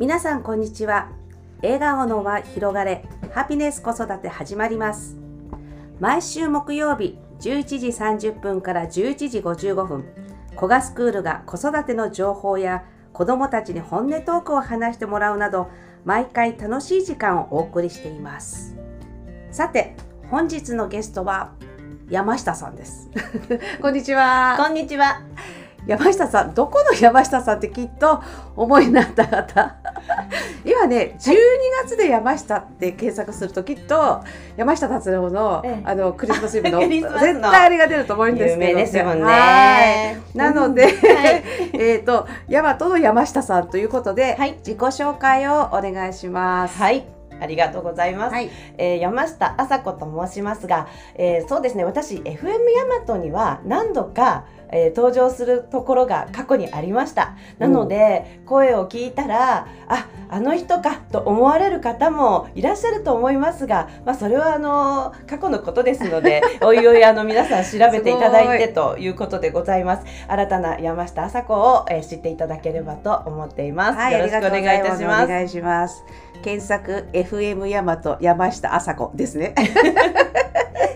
[0.00, 1.10] 皆さんこんにちは。
[1.62, 3.04] 笑顔の輪広がれ。
[3.34, 5.18] ハピネス子育て始まります。
[5.98, 10.06] 毎週木曜日11時30分から11時55分。
[10.54, 12.82] 古賀スクールが子育ての情報や
[13.12, 15.68] 子どもたちに本音トークを話してもらうなど
[16.06, 18.78] 毎回楽しい時間をお送りしています。
[19.50, 19.96] さて
[20.30, 21.52] 本日のゲストは
[22.08, 23.10] 山下さんです。
[23.82, 24.54] こんにちは。
[24.56, 25.20] こんにちは。
[25.86, 28.22] 山下さんどこの山下さんってきっと
[28.56, 29.76] 思いになった方。
[30.64, 31.36] 今ね12
[31.84, 34.20] 月で山下って検索するときっと
[34.56, 35.82] 山下達郎の,、ええ。
[35.84, 39.24] あのクリスマスイブの 絶対あれが出ると思うんですけど有名ですもんね。
[39.24, 40.36] はい。
[40.36, 41.42] なので、うんはい。
[41.74, 44.54] えっと大和の山下さんということで、はい。
[44.58, 46.78] 自己紹介をお願いします。
[46.78, 47.06] はい。
[47.40, 48.34] ありがとうございます。
[48.34, 51.84] はい、えー山下麻子と申しますが、えーそうですね。
[51.84, 57.36] 私 FM ヤマトには何度か、えー登場するところが過去にありました。
[57.58, 70.04] なので、声を聞いたら、あ、あの人かと思われる方もいらっしゃると思いますが、まあそれはあの過去のことですので、 おいおいあの皆さん調べていただいてということでございます。
[70.28, 73.98] 新たな山下麻子を、えー知っていただければと思っています。
[73.98, 75.24] はい、よろしくお願いいたします。
[75.24, 76.02] お願いします。
[76.42, 79.54] 検索 FM 大和山下麻子ですね。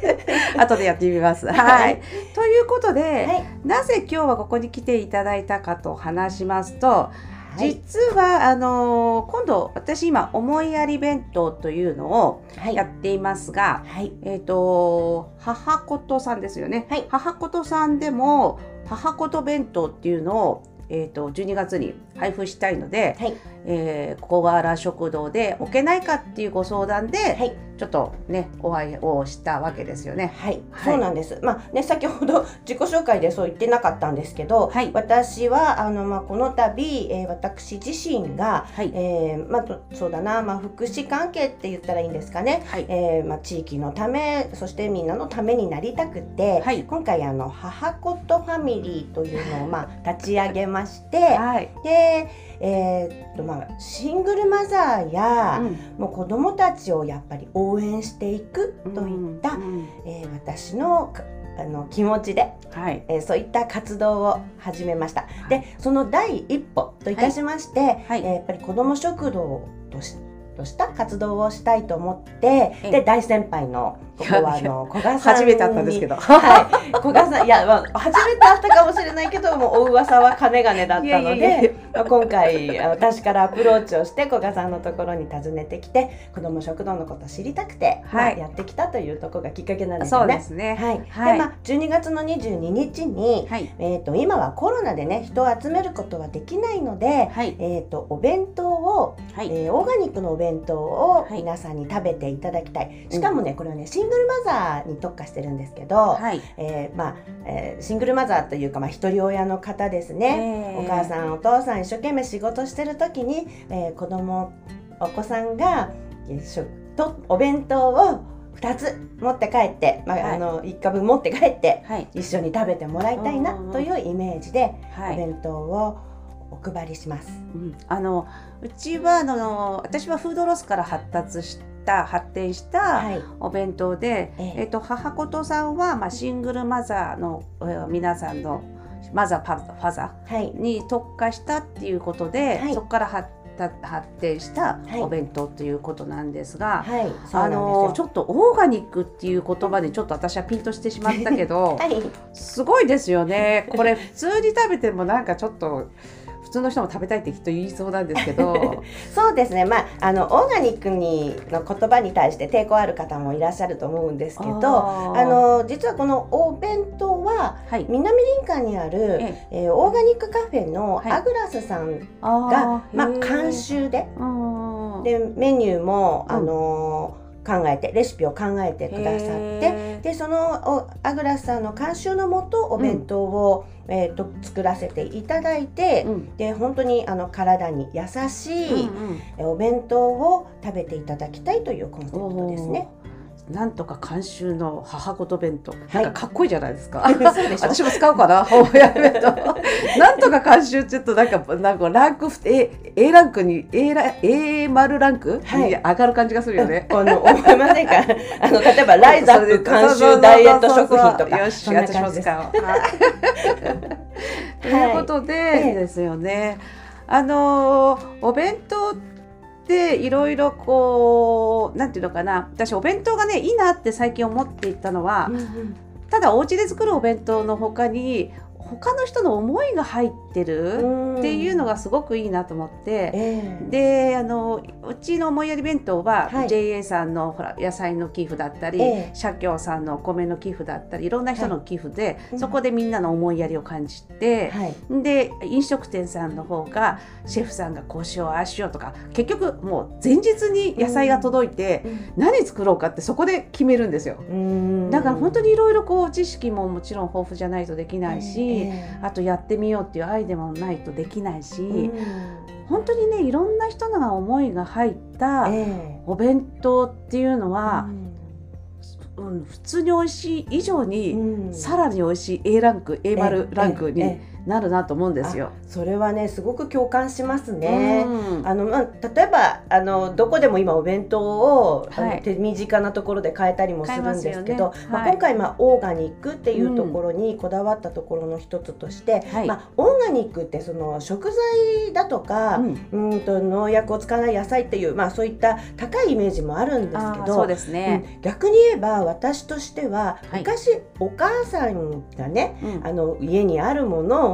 [0.57, 1.47] 後でやってみます。
[1.47, 1.57] はい。
[1.57, 2.01] はい
[2.35, 3.45] ということで、はい。
[3.65, 12.75] なぜ今日はここに来ていただいたかと話しますと、はい実はあのー今度私今思いやり弁当というのをはい。
[12.75, 14.13] やっていますが、はい。
[14.23, 16.89] えっ、と母ことさんですよね。
[16.91, 23.37] はい母ことさんでも母こと弁当っていうのをえー、と12月に配布したいので、はい。
[23.67, 27.57] えー、小原食堂で置けないかっていうご相談で、はい。
[27.77, 30.33] ちょっとねお会いをしたわけですよね。
[30.37, 30.93] はい、はい。
[30.93, 31.39] そうなんです。
[31.43, 34.91] まあね先ほど 自己紹介でそう言ってなかったんですけど、はい。
[34.93, 38.91] 私はあのまあこの度、えー私自身が、はい。
[38.95, 42.63] えーまあとそうだなまあ福祉関係って言ったらいいんですかね。
[42.67, 42.87] はい。
[42.89, 46.85] えーまあ地域のためそしてみんなのためになりたくて、はい。
[46.85, 51.71] 今回あの母子とファミリーというのをまあ立ち上げまして、はい。
[51.83, 52.29] で、
[52.61, 55.79] えーっとまあシングルマザーや、うん。
[55.99, 61.23] もう子どもたちをやっぱり応援していくといった、うんえー私のか
[61.57, 63.05] あの気持ちで、はい。
[63.09, 65.27] えーそういった活動を始めました。
[65.49, 68.23] でその第一歩といたしまして、はい。
[68.25, 70.17] えーやっぱり子ども食堂とし
[70.57, 72.91] とした活動をしたいと思って、ええ。
[72.91, 76.17] で大先輩のここはあの古賀さんに初めて会ったんですけど。
[76.17, 88.39] はい、古賀さん いや、まあ、初めて会ったかもしれないけどもうお噂は金がねだったのでまあ今回あ私からアプローチをして古賀さんのところに訪ねてきて子ども食堂のことを知りたくて、まあはい。
[88.39, 90.41] やってきたというところがきっかけなんですそうで。
[90.41, 90.77] すね。
[90.77, 91.05] はい。
[91.09, 91.33] はい。
[91.33, 93.73] でまあ、12月の22日に、はい。
[93.79, 97.57] えー、と今はコロナでね人を集めることはできないので、はい。
[97.59, 99.49] えー、とお弁当を、はい。
[99.51, 101.39] えーオーガニックのお弁当をはい。
[101.39, 106.41] 皆さんに食べていただきたい、しかもねこれはねシングルマザーに特化してるんですけど、はい。
[106.57, 107.17] えーまあ
[107.47, 114.53] えーシングルマザーというか、まあ、一人親の方ですね、えーお母さんお父さん一生懸命仕事してる時に、えー子供
[115.01, 115.91] お子さんが
[116.97, 118.25] とお弁当を
[118.57, 122.09] 2つ持って帰って、まあはいあの1家分持って帰ってはい。
[122.15, 125.15] 一緒に食べてもらいたいなうんというイメージではい。
[125.15, 125.99] お弁当を
[126.51, 127.29] お配りします。
[127.55, 128.27] うんあの
[128.63, 134.55] うちはあの私はフードロスから発達した発展したはい、お弁当で、ええ。
[134.59, 138.63] えっと母ことさんはまあシングルマザーのえー皆さんの
[139.13, 140.53] マザーパファザはい。
[140.53, 142.75] ーに特化したっていうことで、はい。
[142.75, 145.01] そこから発達発展したはい。
[145.01, 147.49] お弁当ということなんですが、はい、あ。
[147.49, 152.03] のちょっとオーガニックっていう言葉でちょっと私はピンとしてしまったけど はい、
[152.33, 153.69] すごいですよね。
[153.77, 155.89] これ普通に食べてもなんかちょっと
[156.24, 156.24] 普
[156.55, 158.83] 通の人も食べたいってきっと言いそうなんですけど。
[159.15, 167.87] そうですね、まあ、あのオーガニックにの言葉に対して抵抗ある方もいらっしゃると思うんですけどあの実はこのお弁当ははい。
[167.89, 169.71] 南林間にある、ええ。
[169.71, 171.13] ーオーガニックカフェのはい。
[171.13, 174.07] アグラスさんが、あーまあ、監修で。
[174.19, 176.37] うんでメニューも、うん。
[176.37, 179.29] あのー考えてレシピを考えてくださっ
[179.61, 186.37] てでそのおアグラスさんの監修のもとお弁当を、えーと作らせていただいて、うん。
[186.37, 192.89] で本当にあの体に優しい、うんうんえお弁当を食べていただきたいというコンセプトですね。
[193.51, 196.05] なんとか監修の母ごと弁当、はい。
[196.05, 197.01] なんかかっこいいじゃないですか。
[197.61, 199.99] 私も使うかな、 母親弁当。
[200.01, 205.61] なんとか監修ちょっとなんか、なんかランク、A、A ランクに、A ラ、A 丸ランク、はい。
[205.69, 206.87] に上がる感じがするよね。
[206.91, 207.93] あの思いませんか？
[208.41, 211.37] あの例えばライザップ監修ダイエット食品とか。
[211.39, 212.65] よし、私も使おう。
[212.65, 212.81] はい。
[214.63, 215.75] ということで、ええ。
[215.81, 216.59] ですよね。
[217.07, 219.14] あのーお弁当って
[219.69, 222.49] いろいろこうなんていうのかな。
[222.55, 225.31] 私お弁当がねいいなって最近思っていたのは、
[226.11, 228.31] ただお家で作るお弁当の他に
[228.71, 232.91] 他の人の思いが入ってるっていうのがすごくいいなと思って。
[232.91, 233.71] ええ。
[233.71, 236.49] であのうちの思いやり弁当は、はい。
[236.49, 239.15] JA さんのほら野菜の寄付だったり、ええ。
[239.15, 242.39] 社協さんのお米の寄付だったりいろんな人の寄付で、うん。
[242.39, 245.03] そこでみんなの思いやりを感じて、はい。
[245.03, 251.85] で飲食店さんの方がシェフさんがこうしようああしようとか結局もう前日に野菜が届いて、
[252.17, 254.17] 何作ろうかってそこで決めるんですよ。
[254.29, 254.91] うん。
[254.91, 261.93] だから本当にいろいろこう知識ももちろん豊富じゃないとできないし、ええあとやってみようっていうアイデアもないとできないし、うん。
[262.69, 267.89] 本当にねいろんな人の思いが入ったえお弁当っていうのえは、
[269.17, 269.45] うん。
[269.45, 271.55] 普通に美味しい以上に、うん。
[271.55, 275.53] さらに美味しい A ランク A 丸ランクになるなと思うんですよ。
[275.67, 278.05] それはねすごく共感しますね。
[278.07, 278.47] うん。
[278.47, 282.17] あのまあ、例えばあのどこでも今お弁当を、あはい。
[282.17, 284.89] の手短なところで買えたりもするんですけどね。
[284.91, 285.13] はい。
[285.13, 289.47] 今回、まあ、オーガニックっていうところにこだわったところの一つとして、はい。
[289.49, 293.11] まあ、オーガニックってその食材だとか、うん。
[293.13, 298.05] うんと農薬を使わない野菜っていう、まあ、そういった高いイメージもあるんですけどそうですね。
[298.17, 300.39] うん逆に言えば私としては、はい。
[300.41, 302.87] 昔お母さんがねうん。
[302.87, 304.34] あの家にあるものを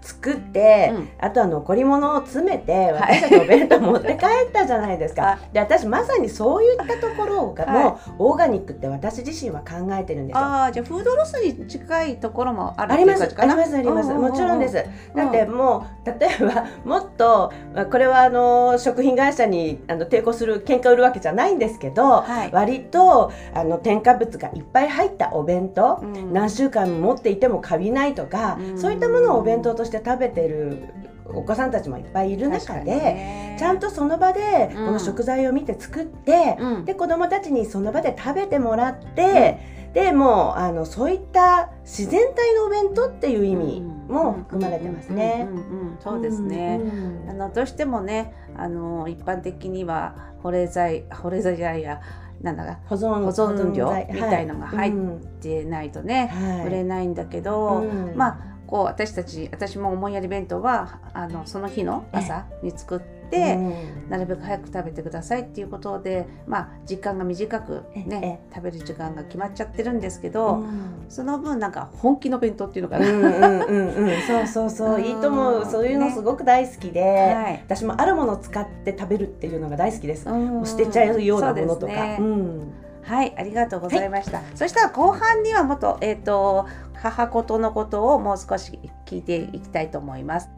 [0.00, 1.08] 作って、うん。
[1.18, 3.20] あとは残り物を詰めてはい。
[3.20, 5.22] 私たちお弁当持って帰ったじゃないですか。
[5.22, 7.84] はで私まさにそういったところが、はい。
[7.84, 10.42] もうオーガニックって私自身は考えてるんですよ。
[10.42, 13.22] ああじゃあフードロスに近いところもあるあります。
[13.22, 14.12] ありますあります。
[14.12, 14.74] もちろんです。
[15.14, 22.50] だってもう例えばもっとまあこれはあの食品会社にあの抵抗する喧嘩売るわけじゃないんですけど、はい。
[22.52, 26.32] 割とあの添加物がいっぱい入ったお弁当、うん。
[26.32, 28.78] 何週間も持っていてもカビないとか、うん。
[28.78, 30.84] そういったものをお弁当として食べてる
[31.26, 34.86] お子さんたちもいっぱいいる中で、ちゃんとその場でうん。
[34.86, 36.84] この食材を見て作って、うん。
[36.84, 39.58] で子どもたちにその場で食べてもらって、
[39.92, 45.48] でもうあのそういった自然体のお弁当っていう意味も含まれてますね。
[45.50, 46.80] うんうんうんうんそうですね。
[46.82, 52.00] うんあのどうしてもねあの一般的には保冷剤保冷剤じゃないや。
[52.42, 54.08] なんだか保存保存料剤。
[54.12, 56.66] みたいのが入っうんてないとね、はい。
[56.66, 58.12] 売れないんだけど、うん。
[58.14, 63.58] まあこう私たち私も思いやり弁当はあのその日の朝に作って、う
[64.06, 64.10] ん。
[64.10, 70.64] なるべく早く食べてくださいっていうことで、まあ、時間が短く、ね、食べる時間が決まっちゃってるんですけど、
[71.08, 73.08] その分なんか本気の弁当っていうのかな。
[73.08, 75.00] うんうんうそうそうそう。
[75.00, 75.60] いいと思う。
[75.60, 77.62] うんそういうのすごく大好きで、はい。
[77.66, 80.64] 私もあるものを使って食べるっていうのが大好きです、うん。
[80.64, 81.92] 捨てちゃうようなものとか。
[82.18, 82.72] うん
[83.06, 84.42] はい、ありがとうございました。
[84.56, 90.50] そしたら後半にはもっと、えっ、と、母ことのことをもう少し聞いていきたいと思います。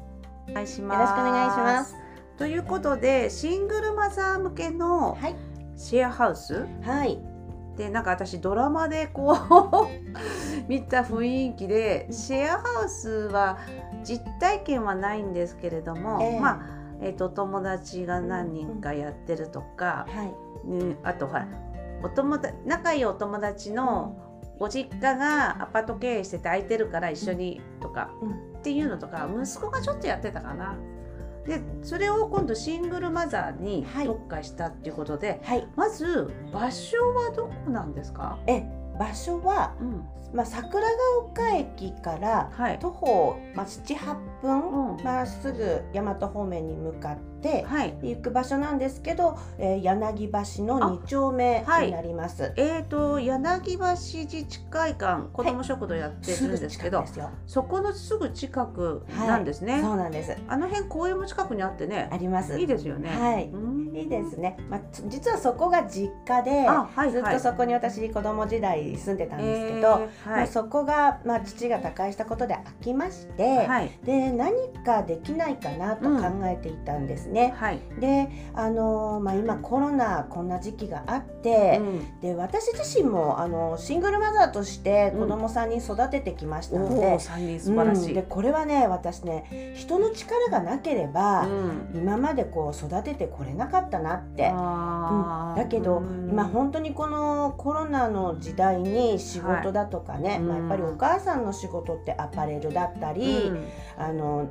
[0.48, 0.98] お願いします。
[0.98, 1.96] よろしくお願いします。
[2.38, 5.36] ということで、シングルマザー向けのはい
[5.76, 6.66] シェアハウス？
[6.82, 7.18] はい
[7.76, 9.88] で、なんか私ドラマでこう
[10.68, 13.58] 見た雰囲気で、シェアハウスは
[14.02, 16.60] 実体験はないんですけれども、ええまあ、
[17.00, 21.46] えっ、と、お友達が何人かやってるとか、はいね、あとほら
[22.02, 24.16] お友達仲いいお友達の
[24.58, 28.58] ご実家がアパート経営してて空いてるから一緒にとか、うん。
[28.58, 30.76] っていうのとか息子がちょっとやってたかな。
[31.46, 34.06] でそれを今度シングルマザーにはい。
[34.06, 35.66] 特化したっていうことで、はい。
[35.76, 38.64] まず場所はどこなんですか、え
[38.98, 40.04] 場所は、うん。
[40.34, 40.88] まあ、桜ヶ
[41.24, 42.78] 丘駅からはい。
[42.80, 45.04] 徒歩、まあ、78分うん。
[45.04, 47.27] ま、っすぐ大和方面に向かって
[47.66, 52.52] はい、行く場所なんですけど、えー柳橋の2丁目はいになります。
[52.56, 57.30] えー、と柳橋自治会館子ども食堂やってるんですけど、すぐ近くですよ。
[57.46, 60.36] そこのすぐ近くなんですね、そうなんです。
[60.48, 62.58] あの辺公園も近くにあってねあります。
[62.58, 63.08] いいですよね。
[63.08, 64.56] はいうんいいですね。
[64.68, 77.54] まあ、つ実はそこが実家で、あはいずっとそこに私子供時代住んでたんですけど、えーはいまあ、そこが、まあ、父が他界したことで空きまして、はいで何かできないかなと考えていたんですね。
[77.56, 77.80] はい。
[77.98, 88.08] で、あのーまあ、今コロナこんな時期があって、うんで私自身もあのシングルマザーとして子供さんに育ててきましたのでおお、三人素晴らしい。
[88.08, 94.50] うんでこれはね私ね人の力がなければ、うん今までこう育ててこれなかったなって。
[94.52, 95.58] あー。
[95.58, 96.28] だけど、うん。
[96.30, 100.40] 今本当にこのコロナの時代に仕事だとかね、はい。
[100.40, 103.66] まあ、やっぱりお母さんの仕事ってアパレルだったり、うん。
[103.96, 104.48] あの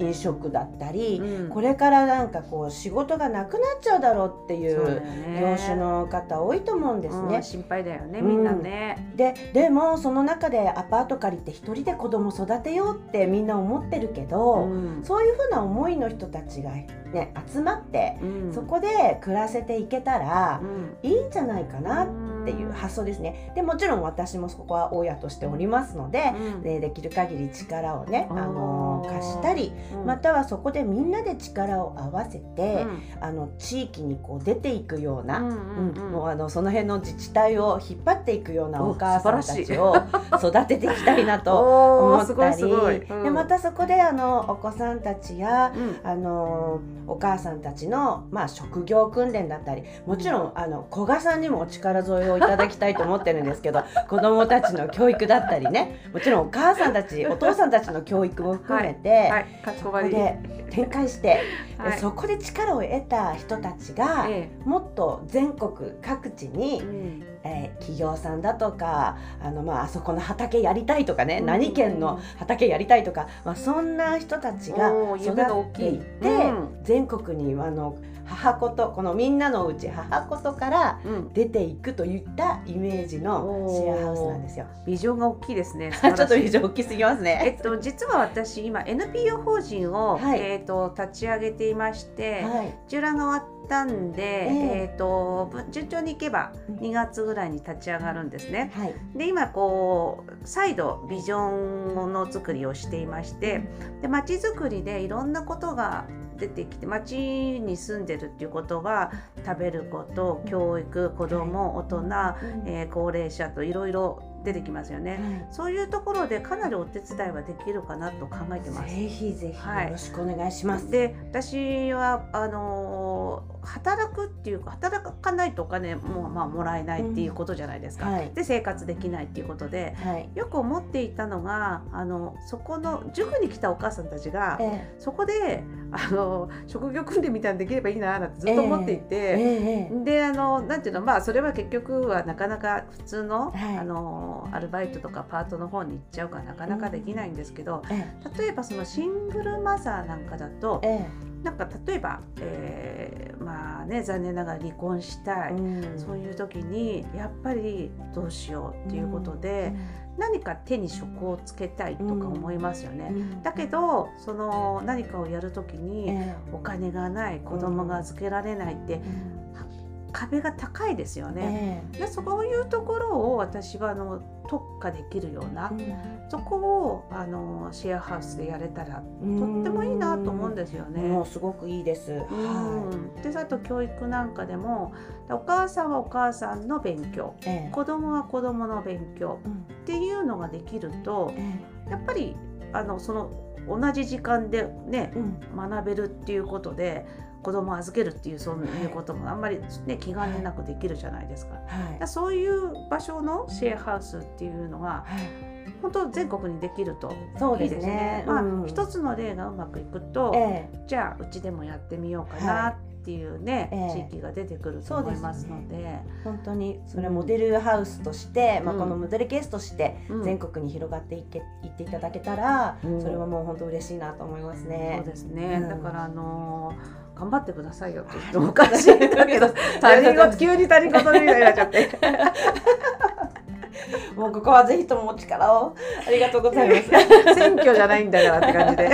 [0.00, 1.48] 飲食だったり、うん。
[1.50, 5.02] これからなんかこう仕事がなくなっちゃうだろうっていそう
[5.40, 7.36] 業種の方多いと思うんですね。
[7.36, 7.42] うん。
[7.42, 15.04] 心配だよねみんなね、ででもその中でアパート借りて一人で子供育てようってみんな思ってるけど、うん。
[15.04, 18.52] そういうふうな思いの人たちが、ね、集まって、うん。
[18.52, 20.96] そこで暮らせていけたらうん。
[21.02, 22.06] いいんじゃないかなっ
[22.44, 23.52] ていう発想ですね。
[23.54, 26.62] でもちろん私もそこは親としておりますので、うん。
[26.62, 33.02] でできる限り力をね、あの貸したりうんまたはそこでみんなで力を合わせて、うん。
[33.20, 39.96] あの地域にこう出ていくような、もうあのその辺の自治体を引っ張っていくようなおお母さんたちを
[40.36, 41.58] 育てていきたいなと
[42.14, 46.00] 思ったりでまたそこであのお子さんたちやうん。
[46.02, 60.38] あのお母さんたちの、まあ、職業訓練だったりもちろんあの古賀さんにもお力添えをいただきたいと思ってるんですけど 子どもたちの教育だったりねもちろんお母さんたちお父さんたちの教育も含めて、はいかしこまりここで
[60.70, 61.40] 展開して、
[61.78, 61.98] はい。
[61.98, 71.46] そこで力を得た人たちが、えもっと全国各地えに、うんえー企業さんだとかあの、まああそこの畑やりたいとかね、うん。
[71.46, 76.78] 何県の畑やりたいとか、まあ、そんな人たちが育っていって、うん。
[76.82, 77.96] 全国にあの
[78.30, 81.32] 母子とこのみんなのうち母子とからうん。
[81.32, 84.66] 出ていくといったイメージのシェアハウスなんですよ。
[84.86, 85.92] ビジョンが大きいですね。
[86.00, 87.56] ちょっとビ以上大きすぎますえね。
[87.58, 90.40] っと、実は私今 NPO 法人を、はい。
[90.40, 92.74] えっと立ち上げていまして、はい。
[92.88, 94.50] 中覧が終わったんで、ええ。
[94.82, 96.76] えっとぶ順調にいけばうん。
[96.76, 98.72] 2月ぐらいに立ち上がるんですね。
[98.74, 98.94] はい。
[99.16, 103.62] で今こう再度ビジョンの作りをしていまして
[104.02, 106.06] で街づくりでいろんなことが
[106.38, 109.12] 出てきて街に住んでるっていうことは
[109.46, 112.02] 食べること教育子ども大人、
[112.66, 115.46] えー高齢者といろいろ出てきますよね。
[115.50, 118.94] そういうところでかなりお手伝いはできるかなと考えてます。
[118.94, 120.90] ぜひぜひはいよろしくお願いします。
[120.90, 128.06] で私はあのー働くっていうか働かないとお金も、まあ、もらえないっていうことじゃないですか。
[128.06, 130.30] はいで生活できないっていうことではい。
[130.34, 139.16] よく思っていたのがあのそこの塾に来たお母さんたちがえそこであの職業訓練みたいなのできればいいななんてずっと思っていて。
[139.16, 151.06] えええであのなんていうのまあそれは結局はなかなか普通の,、はいあのアルバイトとかパートの方に行っちゃうからなかなかできないんですけど、え例えばそのシングルマザーなんかだとえ
[151.42, 155.98] なんか例えば、えーまあね残念ながら離婚したい、うん。
[155.98, 159.72] そういう時にやっぱりどうしようっていうことで、
[160.18, 163.08] 何か手に職をつけたいとか思いますよね。
[163.10, 163.42] うん。
[163.42, 169.02] だけどその何かをやる時にえお金がない子供が預けられないってえ
[170.12, 171.84] 壁が高いですよね。
[171.94, 175.72] えでそういうところを私はあの特化できるような、
[176.28, 179.02] そこをあのシェアハウスでやれたらとっ
[179.62, 181.02] てもいいなと思うんですよね。
[181.02, 182.12] もうすごくいいです。
[182.12, 184.92] はうん、であと教育なんかでも
[185.30, 187.48] お母さんはお母さんの勉強い。
[187.48, 192.36] ええ子供は子供の勉強うんっていうのができるとえやっぱり
[192.72, 193.30] あのその
[193.68, 197.06] 同じ時間でねえうん学べるっていうことで
[197.42, 201.54] 子供を預けるっていうそういうこともあんまり、ね、気兼ねなくできるじゃないですか。
[201.54, 205.50] だかそういう場所のシェアハウスっていうのがはい。
[205.82, 207.94] 本当全国にできるとそうでいいですすね。
[207.94, 208.24] ね。。
[208.26, 208.66] まあ、うん。
[208.66, 214.08] 一つの例がうまくいくと、えじゃあうちでもやってみようかなっていうね、ええ。
[214.10, 215.76] 地域が出てくると思いますので。
[215.76, 216.80] え本当に。
[216.86, 220.22] それモデルハウスとして、まあうんこのモデルケースとしてうん。
[220.22, 223.00] 全国に広がっていけいっていただけたら、うん。
[223.00, 224.96] それはもう本当嬉しいなと思いますね。
[224.98, 225.68] そうですね、うん。
[225.68, 229.48] だからあのー頑張ってくださいよって言ってもおかしいんだけど
[229.80, 230.66] 他人事急に。
[230.66, 231.90] 他人事みたいになっちゃって。
[234.16, 235.74] もうここはぜひともお力を。
[236.06, 236.88] ありがとうございます。
[237.36, 238.88] 選挙じゃないんだからって感じで。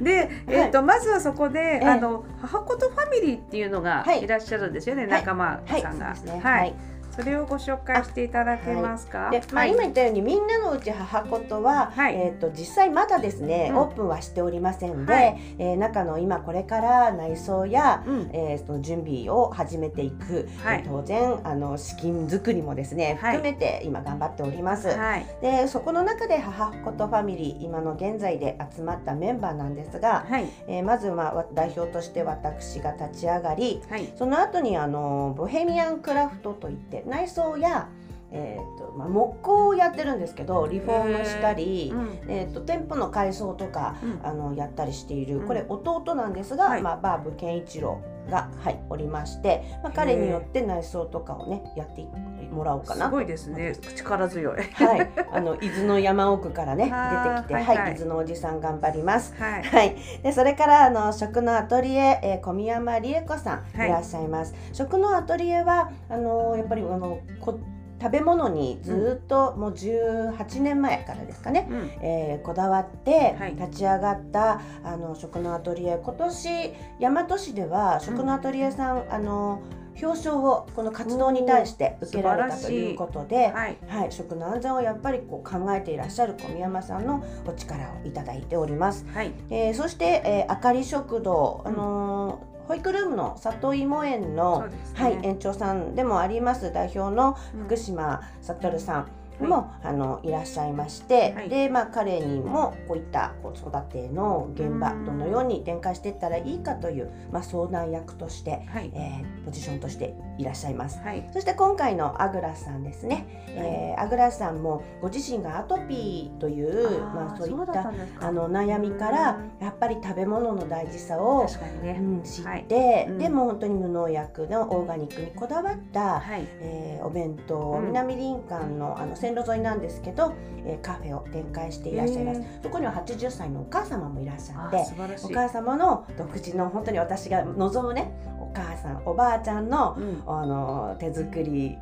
[0.00, 1.86] で、えーとまずはそこで、ええ。
[1.86, 4.24] あの母子とファミリーっていうのがはい。
[4.24, 5.10] いらっしゃるんですよね、はい。
[5.20, 6.06] 仲間はい、さんが。
[6.06, 6.40] はい。
[6.40, 6.74] はい。
[7.14, 9.70] それをご紹介していただけますか、で、まあ、はい。
[9.72, 12.14] 今言ったようにみんなのうち母子とは、はい。
[12.16, 13.78] えっ、と実際まだですね、うん。
[13.78, 15.40] オープンはしておりませんで、はい。
[15.58, 18.30] えー中の今これから内装や、うん。
[18.32, 20.78] えー、その準備を始めていく、はい。
[20.84, 23.36] えー当然あの資金作りもですねはい。
[23.36, 24.88] 含めて今頑張っております。
[24.88, 25.26] はい。
[25.40, 30.46] でそこの中で母子とファミリー今の現在で集まったメンバーなんですが、はい。
[30.66, 34.12] えーまず、まあ、わ代表として私が立ち上がりはい。
[34.16, 37.88] その後にあのボヘミアンクラフトといって内装や、
[38.32, 42.18] えーとまあ、木工をやってるんですけどリフォームしたり、うん。
[42.28, 44.20] えー、と店舗の改装とかうん。
[44.26, 45.46] あのやったりしている、うん。
[45.46, 46.82] これ弟なんですが、はい。
[46.82, 52.06] まあ、バーブ健一郎が、はい、おりまして、まあ、彼によって内装とかをねやって
[52.52, 53.06] もらおうかな。
[53.06, 53.74] すごいですね。
[53.96, 54.62] 力強い。
[54.74, 57.92] はい、あの伊豆の山奥からね 出てきて、はいいははいはい。
[57.92, 59.34] 伊豆のおじさん頑張ります。
[59.38, 59.62] はい。
[59.62, 63.88] はい、でそれからあの食のアトリエ、えー、小宮山理恵子さんはい。
[63.88, 64.54] いらっしゃいます。
[64.72, 67.58] 食のアトリエはあのやっぱりあのこ
[68.02, 71.90] 食べ物にずっと、もう18年前からですかね、うん。
[72.02, 73.54] えーこだわってはい。
[73.54, 76.00] 立ち上がった、あの食のアトリエ。
[76.02, 79.60] 今年大和市では食のアトリエさん、あの
[80.00, 83.48] 表彰をこの活動に対して受けられたということで。
[83.48, 83.76] はい。
[83.86, 89.06] はい、食の安全をやっぱりこう考えていらっしゃる小宮山さんのお力をいただいております。
[89.12, 89.32] はい。
[89.50, 94.76] えーそして、えーあかり食堂、あのー保育ルームの里芋園そのね。
[94.94, 99.08] はい、園長さんでもあります代表のうん福島悟さん
[99.42, 101.48] も、あのいらっしゃいまして、はい。
[101.48, 105.04] で、まあ、彼にもこういった子育ての現場うん。
[105.04, 108.90] どのように展開していったらいいかという、まあ、相談役として、はい。
[108.94, 111.00] えーポジションとしていらっしゃいます。
[111.00, 111.28] はい。
[111.32, 117.92] そして今回のアグラさんですね、えーアグラさんもご自身がアトピーというまあ、そういだった
[118.26, 121.46] あの悩みからやっぱり食べ物の大事さを、
[121.82, 121.98] ね。
[122.00, 123.06] うん、知って、はい。
[123.08, 123.18] うん。
[123.18, 126.46] でも本当に無農薬のオーガニックにこだわった、はい。
[126.60, 130.34] えーお弁当南林間のあの線路沿いなんですけど、
[130.64, 132.40] えーカフェを展開していらっしゃいます。
[132.40, 134.76] へそこには80歳のお母様もいらっしゃって
[135.24, 140.22] お母様の独自の本当に私が望むねお母さんおばあちゃんのうん。
[140.26, 141.78] あの手作り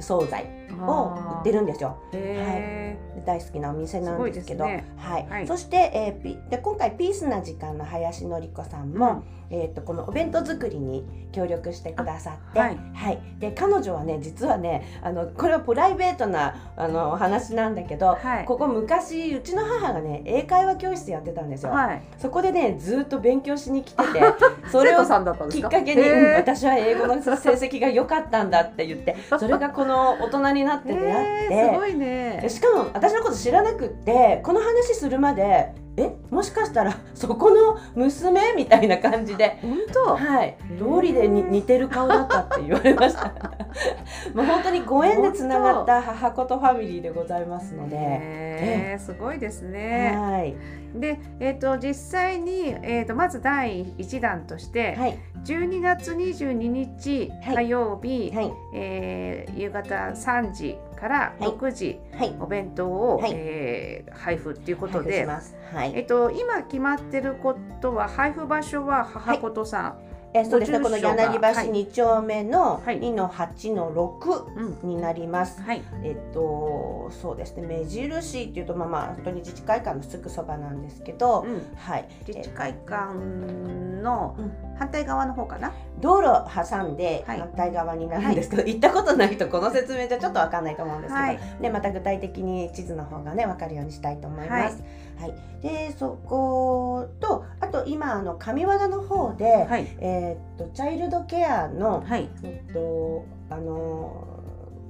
[0.00, 1.98] 惣菜を売ってるんですよ。
[2.12, 4.66] へ大好きなお店なんですけど。
[4.66, 4.84] ね。
[4.96, 5.26] はい。
[5.28, 5.46] はい。
[5.46, 13.20] そして、えーピで今回ピースな時間の林典子さんーも、えー、とこのお弁当作りに協力してくださって、あはい。
[13.38, 18.44] で彼女はね実はねあのこれはプライベートなあのお話なんだけど、はい。
[18.44, 21.72] ここ昔うちの母がね英会話教室やってたんですよ。
[21.72, 22.02] はい。
[22.18, 24.20] そこでねずっと勉強しに来てて
[24.70, 25.04] それを
[25.50, 26.02] きっかけに、
[26.34, 32.40] 私は英語の成績が良かったんだって言ってそれがこの大人になって出会って、へーすごいね。
[32.42, 39.58] でしかも私のこと知らなくってこの話するまでえもしかしたらそこの娘みたいな感じで。
[39.62, 40.16] 本当？
[40.16, 40.96] はい、へー。
[40.96, 43.32] 通りでに似てる顔だったって言われました。
[44.34, 50.16] もう本当にご縁でつながった母子とファミリーでございますので、へーすごいですね。
[50.16, 50.54] はい、
[50.94, 57.56] で、えー、と実際に、えー、とまず第1弾として、はい、12月22日はい。
[57.56, 61.50] 火曜日、はい、えー夕方3時からはい。
[61.50, 63.32] 6時、はい、お弁当を、はい。
[63.34, 65.24] えー配布ということで。
[65.26, 69.98] はい、えっと今決まってることは配布場所は母ことさん、
[70.40, 73.00] えそうですね、この柳橋2丁目のはい。
[73.00, 74.88] 2の8の6うん。
[74.88, 75.60] になります。
[75.62, 83.14] はい、えっと、そうですね、目印っていうと、まあまあ、本当に自治会館のすぐそばなんですけど、うん、はい、自治会館
[84.02, 84.36] の
[84.78, 87.38] 反対側の方かな、道路挟んではい。
[87.38, 91.38] 反対側になるんですけど、行ったことないとこの説明じゃちょっとわかんないと思うんですけど、はい。
[91.62, 94.82] でまた具体的に地図の方がねわかるようにしたいと思います。
[95.18, 99.86] はい、でそことあと今あの上和田の方で、はい。
[99.98, 102.28] えーっとチャイルドケアの、はい。
[102.42, 104.26] えっとあの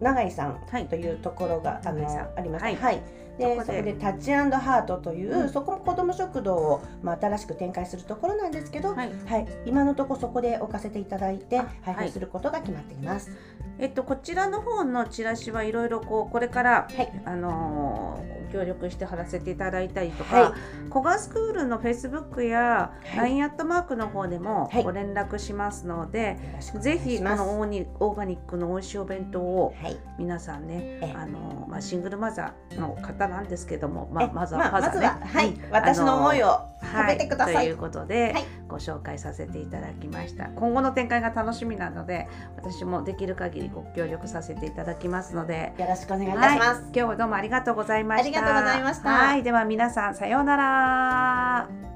[0.01, 0.87] 永井さんはい。
[0.89, 2.25] というところが、あ永井さん。
[2.25, 2.65] のあります。
[2.65, 2.97] ははい。
[2.97, 3.01] い。
[3.39, 3.95] でそこで。
[3.95, 5.49] タッチハートという、うん。
[5.49, 9.13] そこも子ども食堂を、まあ、新しく展開するところなんですけど、はい。
[9.27, 11.95] はい、今のところそこで置かせていただいてあはい。
[11.95, 13.31] 配布することが決まっています。
[13.79, 17.23] えっと、こちらの方のチラシはいろいろこうこれから、はい。
[17.25, 20.55] あのー協力して貼らせていただいたりとか、は
[20.89, 23.17] 古賀スクールのフェイスブックやはい。
[23.17, 24.85] LINE アットマークの方でもはい。
[24.85, 27.43] ご連絡しますので、よろしくお願ぜいします。
[27.43, 37.65] ひこのオーニオーガニックの美味しいお弁当をはい、皆さんねえあの、まあ、シングルマザーの方なんですけども、まあえ、まずはまあまずは、はい、うん私の思いをは食べてください。
[37.65, 40.49] ということで、はいご紹介させていただきました。
[40.51, 45.73] 今後の展開が楽しみなので私もできる限りご協力させていただきますので。
[45.79, 46.69] よろしくお願いいたします。
[46.69, 48.25] はい、今日はどうもありがとうございました。
[48.25, 49.11] ありがとうございました。
[49.11, 49.43] はい。
[49.43, 51.96] では皆さんさようなら